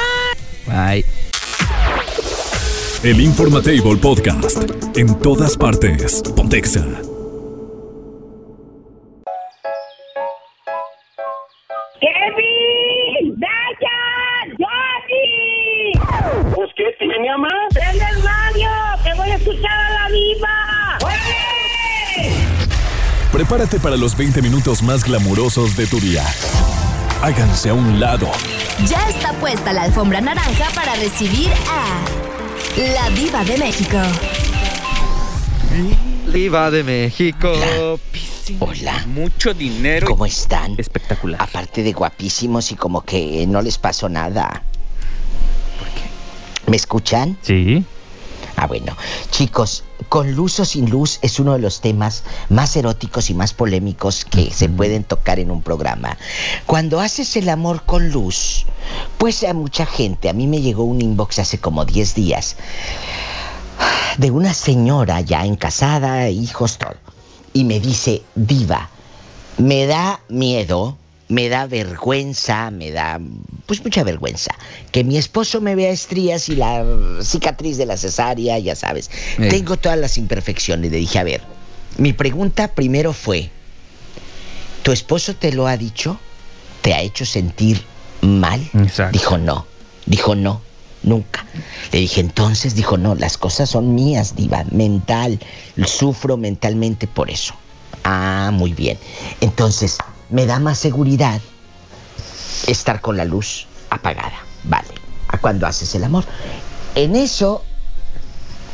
[0.66, 1.04] Bye.
[3.02, 4.58] El Informatable Podcast.
[4.94, 6.22] En todas partes.
[6.36, 6.84] Pontexa.
[23.32, 26.24] Prepárate para los 20 minutos más glamurosos de tu día.
[27.22, 28.28] Háganse a un lado.
[28.86, 32.00] Ya está puesta la alfombra naranja para recibir a
[32.92, 33.98] la diva de México.
[36.32, 37.52] Diva de México.
[38.58, 39.06] Hola.
[39.06, 40.08] Mucho dinero.
[40.08, 40.74] ¿Cómo están?
[40.76, 41.40] Espectacular.
[41.40, 44.64] Aparte de guapísimos y como que no les pasó nada.
[46.66, 47.38] ¿Me escuchan?
[47.42, 47.84] Sí.
[48.56, 48.96] Ah, bueno.
[49.30, 53.54] Chicos, con luz o sin luz es uno de los temas más eróticos y más
[53.54, 56.18] polémicos que se pueden tocar en un programa.
[56.66, 58.66] Cuando haces el amor con luz,
[59.18, 62.56] pues a mucha gente, a mí me llegó un inbox hace como 10 días
[64.18, 66.96] de una señora ya encasada, hijos, todo.
[67.52, 68.90] Y me dice, diva,
[69.58, 70.96] me da miedo,
[71.30, 73.20] me da vergüenza, me da
[73.66, 74.52] pues mucha vergüenza
[74.90, 76.84] que mi esposo me vea estrías y la
[77.22, 79.10] cicatriz de la cesárea, ya sabes.
[79.38, 79.48] Eh.
[79.48, 80.90] Tengo todas las imperfecciones.
[80.90, 81.40] Le dije, a ver,
[81.96, 83.50] mi pregunta primero fue,
[84.82, 86.18] ¿tu esposo te lo ha dicho?
[86.82, 87.80] ¿Te ha hecho sentir
[88.22, 88.60] mal?
[88.74, 89.16] Exacto.
[89.16, 89.66] Dijo, no.
[90.06, 90.62] Dijo, no.
[91.02, 91.46] Nunca.
[91.92, 95.38] Le dije, entonces, dijo, no, las cosas son mías, diva, mental.
[95.86, 97.54] Sufro mentalmente por eso.
[98.04, 98.98] Ah, muy bien.
[99.40, 99.96] Entonces,
[100.30, 101.40] me da más seguridad
[102.66, 104.38] estar con la luz apagada.
[104.64, 104.88] Vale.
[105.28, 106.24] A cuando haces el amor.
[106.94, 107.64] En eso,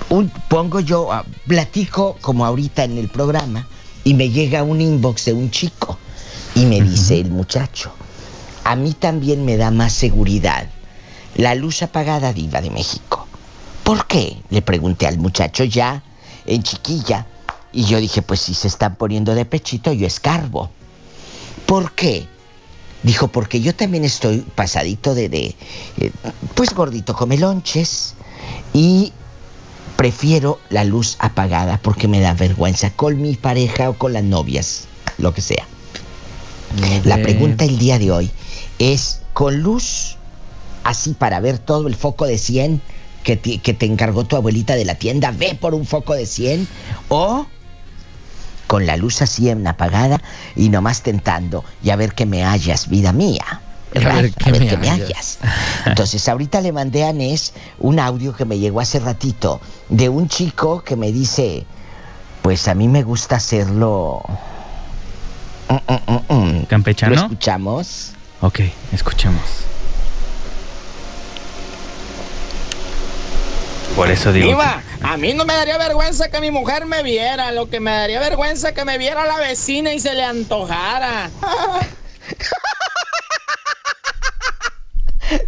[0.09, 3.66] un- pongo yo, ah, platico como ahorita en el programa,
[4.05, 5.99] y me llega un inbox de un chico.
[6.55, 7.92] Y me dice el muchacho,
[8.64, 10.69] a mí también me da más seguridad
[11.35, 13.27] la luz apagada diva de México.
[13.85, 14.38] ¿Por qué?
[14.49, 16.03] Le pregunté al muchacho ya,
[16.47, 17.27] en chiquilla.
[17.73, 20.71] Y yo dije, pues si se están poniendo de pechito, yo escarbo.
[21.66, 22.26] ¿Por qué?
[23.02, 25.55] Dijo, porque yo también estoy pasadito de, de
[25.98, 26.12] eh,
[26.55, 28.14] pues gordito come lonches.
[28.72, 29.12] Y
[29.96, 34.85] prefiero la luz apagada porque me da vergüenza con mi pareja o con las novias,
[35.18, 35.66] lo que sea.
[37.05, 38.31] La pregunta el día de hoy
[38.79, 40.16] es, ¿con luz
[40.85, 42.83] así para ver todo el foco de 100
[43.24, 46.26] que te, que te encargó tu abuelita de la tienda, ve por un foco de
[46.26, 46.68] 100
[47.09, 47.46] o
[48.66, 50.20] con la luz así en apagada
[50.55, 53.61] y nomás tentando y a ver que me hallas, vida mía.
[53.94, 55.38] A ver que me que me hallas.
[55.87, 60.29] Entonces, ahorita le mandé a Nes un audio que me llegó hace ratito de un
[60.29, 61.64] chico que me dice,
[62.42, 64.22] pues a mí me gusta hacerlo...
[65.68, 66.64] Mm, mm, mm, mm.
[66.66, 67.14] ¿Campechano?
[67.14, 68.12] ¿Lo escuchamos?
[68.40, 68.61] Ok,
[68.92, 69.40] escuchemos.
[73.96, 74.48] Por eso digo.
[74.48, 77.50] Diva, a mí no me daría vergüenza que mi mujer me viera.
[77.52, 81.30] Lo que me daría vergüenza que me viera la vecina y se le antojara.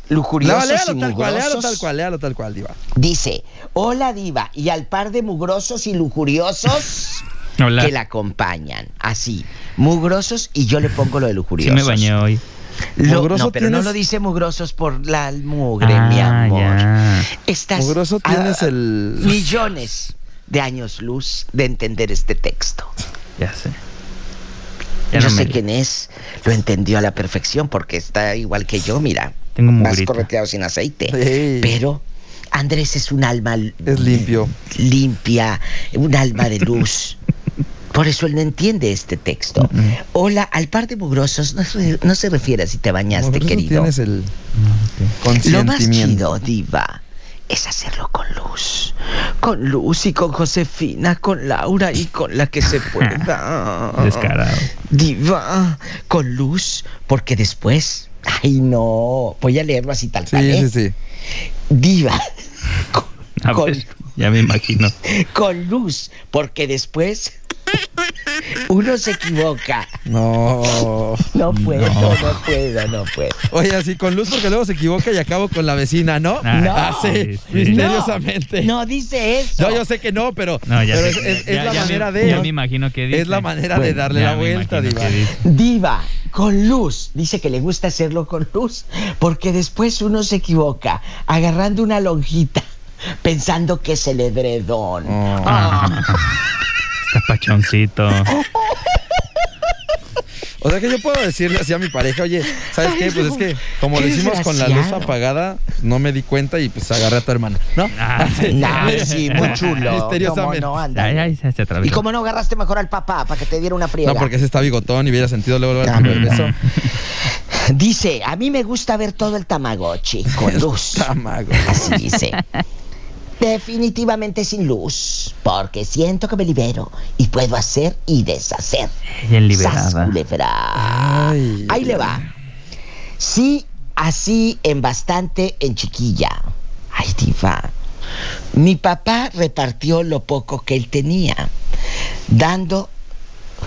[0.09, 2.69] No, lujuriosos léalo y tal cual, léalo mugrosos, tal cual, léalo tal cual, Diva.
[2.95, 7.09] dice, hola diva, y al par de mugrosos y lujuriosos
[7.59, 7.85] Hola.
[7.85, 8.87] que la acompañan.
[8.99, 9.45] Así,
[9.77, 11.75] mugrosos y yo le pongo lo de Sí lujuriosos.
[11.75, 12.39] me bañé hoy.
[12.97, 16.59] Lo- Mugroso no, pero no lo dice mugrosos por la mugre, mi Ah, amor.
[16.77, 17.23] ya.
[17.47, 20.15] Estás Mugroso a- tienes el- millones
[20.47, 22.85] de años luz de entender este texto.
[23.39, 23.69] Ya sé.
[25.11, 26.09] Ya yo no sé quién es,
[26.45, 29.33] lo entendió a la perfección porque está igual que yo, mira.
[29.53, 30.13] Tengo más mugrita.
[30.13, 31.07] correteado sin aceite.
[31.11, 31.59] Sí.
[31.61, 32.01] Pero
[32.51, 34.49] Andrés es un alma Es limpio.
[34.77, 35.59] limpia,
[35.93, 37.17] un alma de luz.
[37.95, 39.69] Por eso él no entiende este texto.
[40.11, 43.47] Hola, al par de mugrosos no se, no se refiere a si te bañaste, Mugroso
[43.47, 43.69] querido.
[43.69, 44.23] tienes el
[45.51, 47.01] Lo más chido, diva,
[47.47, 48.93] es hacerlo con luz.
[49.39, 53.93] Con luz y con Josefina, con Laura y con la que se pueda.
[54.03, 54.51] Descarado.
[54.89, 55.79] Diva,
[56.09, 58.09] con luz, porque después...
[58.43, 60.69] Ay, no, voy a leerlo así tal cual, Sí, ¿eh?
[60.69, 60.93] sí, sí.
[61.69, 62.19] Diva,
[63.43, 64.89] A Con- ver, ya me imagino.
[65.33, 67.33] con luz, porque después
[68.69, 69.87] uno se equivoca.
[70.05, 70.63] No.
[71.33, 72.01] No puedo, No.
[72.01, 73.29] no, puedo, no puedo.
[73.51, 76.39] Oye, así con luz porque luego se equivoca y acabo con la vecina, ¿no?
[76.43, 76.75] Ah, No.
[76.75, 77.53] Así, sí, sí.
[77.53, 78.63] misteriosamente.
[78.63, 79.69] No dice eso.
[79.69, 81.31] Yo, yo sé que no, pero, No, ya pero sé.
[81.31, 82.29] es, es- la ya me- manera de.
[82.29, 83.21] Ya me imagino que dice.
[83.21, 85.01] es la manera de darle la vuelta, Diva.
[85.43, 87.11] Diva, con luz.
[87.13, 88.85] Dice que le gusta hacerlo con luz,
[89.19, 92.63] porque después uno se equivoca, agarrando una lonjita,
[93.21, 95.05] pensando que es el edredón.
[95.07, 95.43] Oh.
[95.45, 96.03] Ah,
[97.15, 98.09] Está pachoncito.
[100.59, 102.41] O sea que yo puedo decirle así a mi pareja, oye,
[102.73, 103.11] ¿sabes qué?
[103.11, 106.67] Pues es que como lo hicimos con la luz apagada, no me di cuenta y
[106.69, 107.87] pues agarré a tu hermana, ¿no?
[107.99, 108.53] Ah, sí.
[108.55, 109.93] Nah, sí, muy chulo.
[110.01, 110.61] Misteriosamente.
[110.61, 110.79] ¿Cómo no?
[110.81, 111.09] Ándale.
[111.09, 111.87] Ay, ay, se, se atravesó.
[111.87, 114.11] ¿Y cómo no agarraste mejor al papá para que te diera una friega?
[114.11, 116.43] No, porque ese está bigotón y hubiera sentido luego luego el primer beso.
[117.75, 120.95] Dice, a mí me gusta ver todo el Tamagotchi con luz.
[120.97, 121.57] Tamagotchi.
[121.69, 122.31] Así dice.
[123.45, 128.89] Definitivamente sin luz, porque siento que me libero y puedo hacer y deshacer.
[129.29, 131.29] Bien liberada.
[131.29, 132.33] Ay, Ahí le va.
[133.19, 136.41] Sí, así en bastante en chiquilla.
[136.91, 137.69] Ay, diva.
[138.53, 141.35] Mi papá repartió lo poco que él tenía,
[142.27, 142.89] dando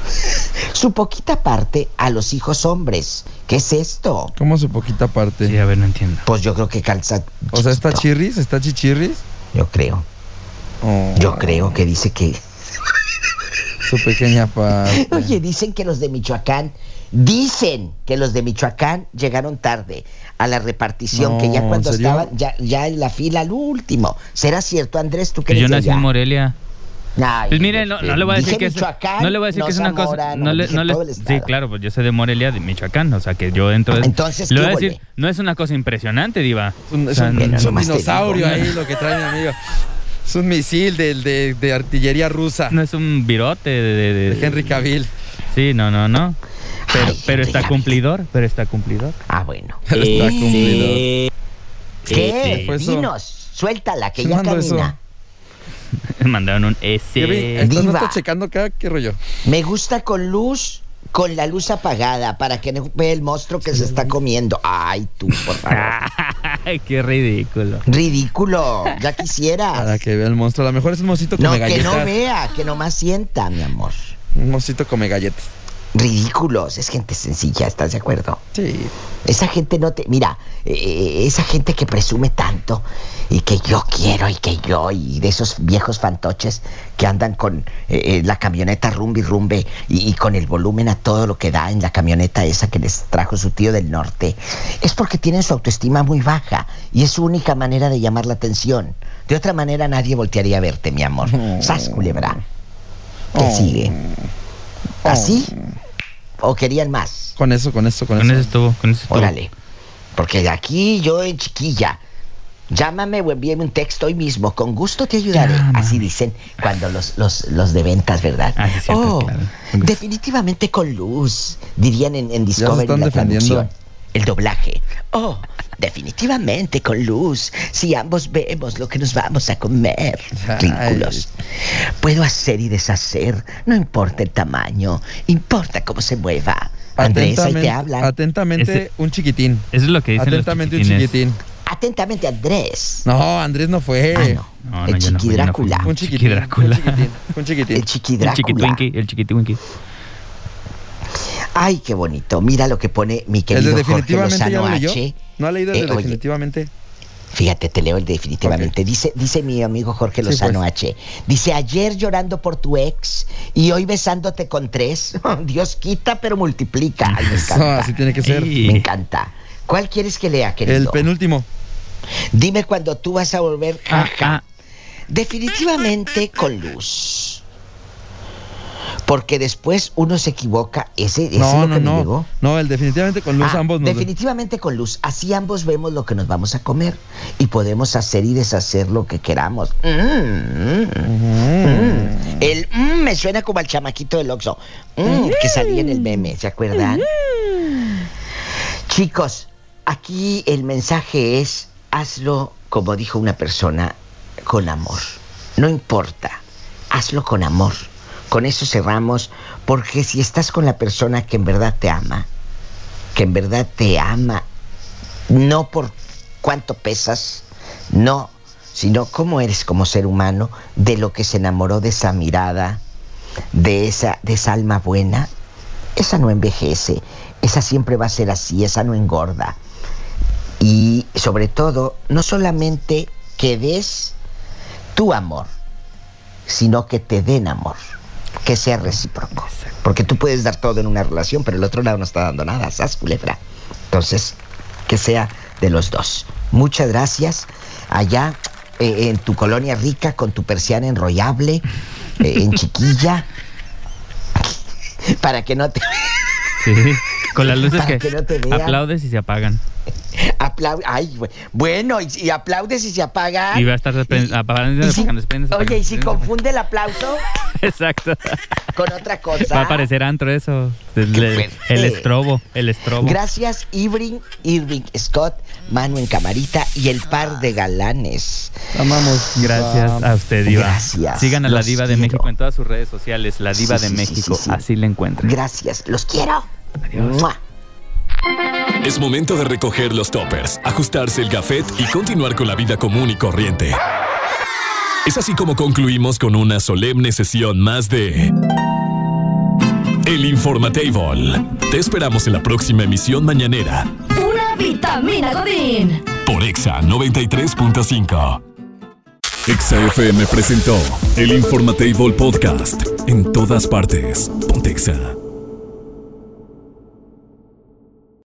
[0.73, 3.25] su poquita parte a los hijos hombres.
[3.47, 4.33] ¿Qué es esto?
[4.37, 5.47] ¿Cómo su poquita parte?
[5.47, 6.21] Sí, a ver, no entiendo.
[6.25, 7.23] Pues yo creo que calza.
[7.53, 8.39] O sea, ¿está chirris?
[8.39, 9.19] ¿Está chichirris?
[9.59, 10.05] Yo creo.
[10.85, 12.33] Oh, Yo creo que dice que.
[13.91, 15.09] Su pequeña parte.
[15.15, 16.73] Oye, dicen que los de Michoacán.
[17.11, 20.05] Dicen que los de Michoacán llegaron tarde
[20.37, 24.17] a la repartición, No, que ya cuando estaban, ya, ya en la fila al último.
[24.35, 25.33] ¿Será cierto, Andrés?
[25.33, 25.99] ¿Tú que Que yo nací en?
[25.99, 26.55] Morelia.
[27.23, 29.49] Ay, Pues mire, no, no le voy a decir que es, no le voy a
[29.49, 31.91] decir no que es una cosa, no no, le, no le- sí, claro, pues yo
[31.91, 34.73] soy de Morelia, de Michoacán, o sea que yo dentro de, Entonces, le ¿qué voy
[34.73, 36.69] a decir, no es una cosa impresionante, diva.
[36.89, 38.57] Es un, O es sea, un- es un dinosaurio digo.
[38.67, 39.53] ahí lo que trae mi amigo.
[40.27, 42.69] Es un misil de, de- de artillería rusa.
[42.71, 45.07] no es un virote de, de- de- De Henry Cavill.
[45.55, 46.35] Sí, no, no, no.
[46.93, 47.69] Pero, Ay, pero está Cavill.
[47.69, 49.13] cumplidor, pero está cumplidor.
[49.29, 49.79] Ah, bueno.
[49.91, 51.31] Está cumplido.
[52.07, 52.15] ¿Qué?
[52.15, 52.91] ¿Qué fue eso?
[52.93, 54.77] Dinos, suéltala, que ¿Quién ya mandó eso?
[56.19, 56.29] Camina.
[56.31, 57.05] Mandaron un S.
[57.15, 57.99] Kevin, ¿estás no Diva.
[57.99, 58.71] estás checando acá?
[58.71, 59.13] ¿Qué rollo?
[59.47, 60.83] Me gusta con luz,
[61.13, 64.61] con la luz apagada, para que no vea el monstruo que se está comiendo.
[64.63, 65.79] Ay, tú, por favor.
[66.65, 67.81] Ay, qué ridículo.
[67.87, 69.79] Ridículo, ya quisieras.
[69.79, 70.67] Para que vea el monstruo.
[70.67, 73.63] A lo mejor es un mosito come No, que no vea, que nomás sienta, mi
[73.63, 73.93] amor.
[74.35, 75.45] Un mosito come galletas.
[75.99, 78.39] Ridículos, es gente sencilla, ¿estás de acuerdo?
[78.53, 78.87] Sí.
[79.27, 80.05] Esa gente no te.
[80.09, 82.83] Mira, eh, esa gente que presume tanto
[83.31, 86.63] y que yo quiero y que yo, y de esos viejos fantoches
[86.97, 90.95] que andan con eh, eh, la camioneta rumbi rumbe y, y con el volumen a
[90.95, 94.37] todo lo que da en la camioneta esa que les trajo su tío del norte,
[94.81, 98.35] es porque tienen su autoestima muy baja y es su única manera de llamar la
[98.35, 98.95] atención.
[99.27, 101.29] De otra manera nadie voltearía a verte, mi amor.
[101.61, 102.37] Sas, culebra.
[103.35, 103.57] ¿Qué Oh.
[103.57, 103.93] sigue?
[105.05, 105.45] ¿Así?
[106.41, 107.35] ¿O querían más?
[107.37, 109.19] Con eso, con eso, con, Con eso estuvo, con eso estuvo.
[109.19, 109.51] Órale.
[110.15, 111.99] Porque de aquí yo en chiquilla.
[112.71, 114.55] Llámame o envíame un texto hoy mismo.
[114.55, 115.55] Con gusto te ayudaré.
[115.55, 115.79] Llámame.
[115.79, 118.53] Así dicen cuando los, los, los de ventas, ¿verdad?
[118.57, 119.41] Ah, sí, cierto, oh, claro.
[119.73, 121.57] Definitivamente con luz.
[121.77, 123.47] Dirían en, en Discovery están la defendiendo.
[123.47, 123.88] traducción.
[124.15, 124.81] El doblaje.
[125.11, 125.41] Oh,
[125.79, 127.53] definitivamente con luz.
[127.73, 130.19] Si ambos vemos lo que nos vamos a comer.
[130.61, 131.29] Ridículos.
[132.01, 133.45] Puedo hacer y deshacer.
[133.67, 135.01] No importa el tamaño.
[135.27, 136.71] Importa cómo se mueva.
[136.97, 138.03] Andrés, ahí te hablan.
[138.05, 139.61] atentamente Ese- un chiquitín.
[139.71, 141.11] Eso es lo que dicen Atentamente un los chiquitines.
[141.13, 141.35] chiquitín.
[141.71, 143.03] Atentamente, Andrés.
[143.05, 144.15] No, Andrés no fue.
[144.17, 144.49] Ah, no.
[144.65, 144.97] No, no, el no no.
[144.97, 145.37] Un Chiqui chiquitín.
[145.37, 145.81] Drácula.
[145.87, 147.09] Un chiquitín.
[147.37, 147.77] Un chiquitín.
[147.77, 148.35] El chiqui El Drácula.
[148.37, 149.57] chiquitwinkie, el chiquitwinkie.
[151.55, 152.41] Ay, qué bonito.
[152.41, 154.67] Mira lo que pone mi querido de Jorge Lozano.
[154.67, 155.15] H.
[155.39, 156.69] ¿No ha leído el Eh, de oye, definitivamente?
[157.33, 158.85] Fíjate, te leo el de definitivamente.
[158.85, 160.73] Dice, dice mi amigo Jorge Sí, Lozano pues.
[160.73, 160.97] H.
[161.27, 165.15] Dice, ayer llorando por tu ex y hoy besándote con tres.
[165.45, 167.13] Dios quita, pero multiplica.
[167.17, 167.79] Ay, me encanta.
[167.79, 168.45] así tiene que ser.
[168.45, 169.33] Me encanta.
[169.67, 170.77] ¿Cuál quieres que lea, querido?
[170.79, 171.45] El penúltimo.
[172.33, 173.79] Dime cuando tú vas a volver.
[173.91, 174.35] Ah, jaja.
[174.37, 174.45] ah.
[175.09, 177.43] Definitivamente con luz.
[179.09, 180.91] Porque después uno se equivoca.
[180.99, 181.99] Ese, ese es No, lo no, que me no.
[181.99, 182.27] llegó.
[182.43, 183.89] No, el definitivamente con luz Ah, ambos nos.
[183.89, 184.99] definitivamente con luz.
[185.01, 186.95] Así ambos vemos lo que nos vamos a comer
[187.39, 189.71] y podemos hacer y deshacer lo que queramos.
[189.83, 192.39] Mm, mm, mm.
[192.41, 194.59] El mm me suena como al chamaquito del Oxxo
[194.97, 197.01] Mm, que salía en el meme, ¿se acuerdan?
[198.89, 199.49] Chicos,
[199.85, 203.95] aquí el mensaje es hazlo como dijo una persona
[204.45, 204.99] con amor.
[205.57, 206.31] No importa,
[206.91, 207.73] hazlo con amor.
[208.29, 209.31] Con eso cerramos,
[209.65, 212.27] porque si estás con la persona que en verdad te ama,
[213.15, 214.43] que en verdad te ama,
[215.29, 215.91] no por
[216.41, 217.43] cuánto pesas,
[217.91, 218.31] no,
[218.73, 222.81] sino cómo eres como ser humano, de lo que se enamoró de esa mirada,
[223.53, 225.29] de esa, de esa alma buena,
[225.97, 227.03] esa no envejece,
[227.43, 229.57] esa siempre va a ser así, esa no engorda.
[230.61, 234.15] Y sobre todo, no solamente que des
[234.95, 235.47] tu amor,
[236.47, 237.77] sino que te den amor,
[238.45, 239.47] que sea recíproco.
[239.83, 242.45] Porque tú puedes dar todo en una relación, pero el otro lado no está dando
[242.45, 243.39] nada, ¿sabes, culebra?
[243.87, 244.35] Entonces,
[244.87, 245.29] que sea
[245.61, 246.27] de los dos.
[246.53, 247.47] Muchas gracias.
[247.91, 248.35] Allá
[248.79, 251.63] eh, en tu colonia rica, con tu persiana enrollable,
[252.21, 253.25] eh, en chiquilla,
[255.21, 255.81] para que no te...
[256.65, 256.75] Sí,
[257.35, 258.61] con las luces Para que, que no te vean.
[258.63, 259.59] aplaudes y se apagan.
[260.39, 261.19] Aplau ay.
[261.53, 263.59] Bueno, y, y aplaudes y se apaga.
[263.59, 267.17] Y va a estar apagando, y si- apagando, desprendiendo, Oye, y si confunde el aplauso
[267.63, 268.15] Exacto.
[268.75, 269.55] con otra cosa.
[269.55, 270.71] Va a parecer antro eso.
[270.97, 273.09] El, estrobo, el estrobo.
[273.09, 275.35] Gracias, Irving, Irving Scott,
[275.71, 278.51] Manu en Camarita y el par de galanes.
[278.79, 279.33] Amamos.
[279.37, 280.63] Gracias a usted, Diva.
[280.63, 281.21] Gracias.
[281.21, 281.97] Sigan a la Diva de.
[281.97, 283.41] México en todas sus redes sociales.
[283.41, 284.35] La Diva Sí, de sí, México.
[284.37, 284.51] sí, sí.
[284.53, 285.31] Así la encuentran.
[285.31, 286.45] Gracias, los quiero.
[286.95, 287.39] Mua.
[288.85, 293.11] Es momento de recoger los toppers, ajustarse el gafet y continuar con la vida común
[293.11, 293.75] y corriente.
[295.07, 298.33] Es así como concluimos con una solemne sesión más de
[300.07, 301.45] El Informatable.
[301.71, 306.03] Te esperamos en la próxima emisión mañanera Pura vitamina Godín.
[306.27, 308.43] por Exa 93.5.
[309.47, 310.77] Exa FM presentó
[311.17, 312.83] El Informatable Podcast.
[313.07, 314.31] En todas partes.
[314.49, 315.18] Pontexa.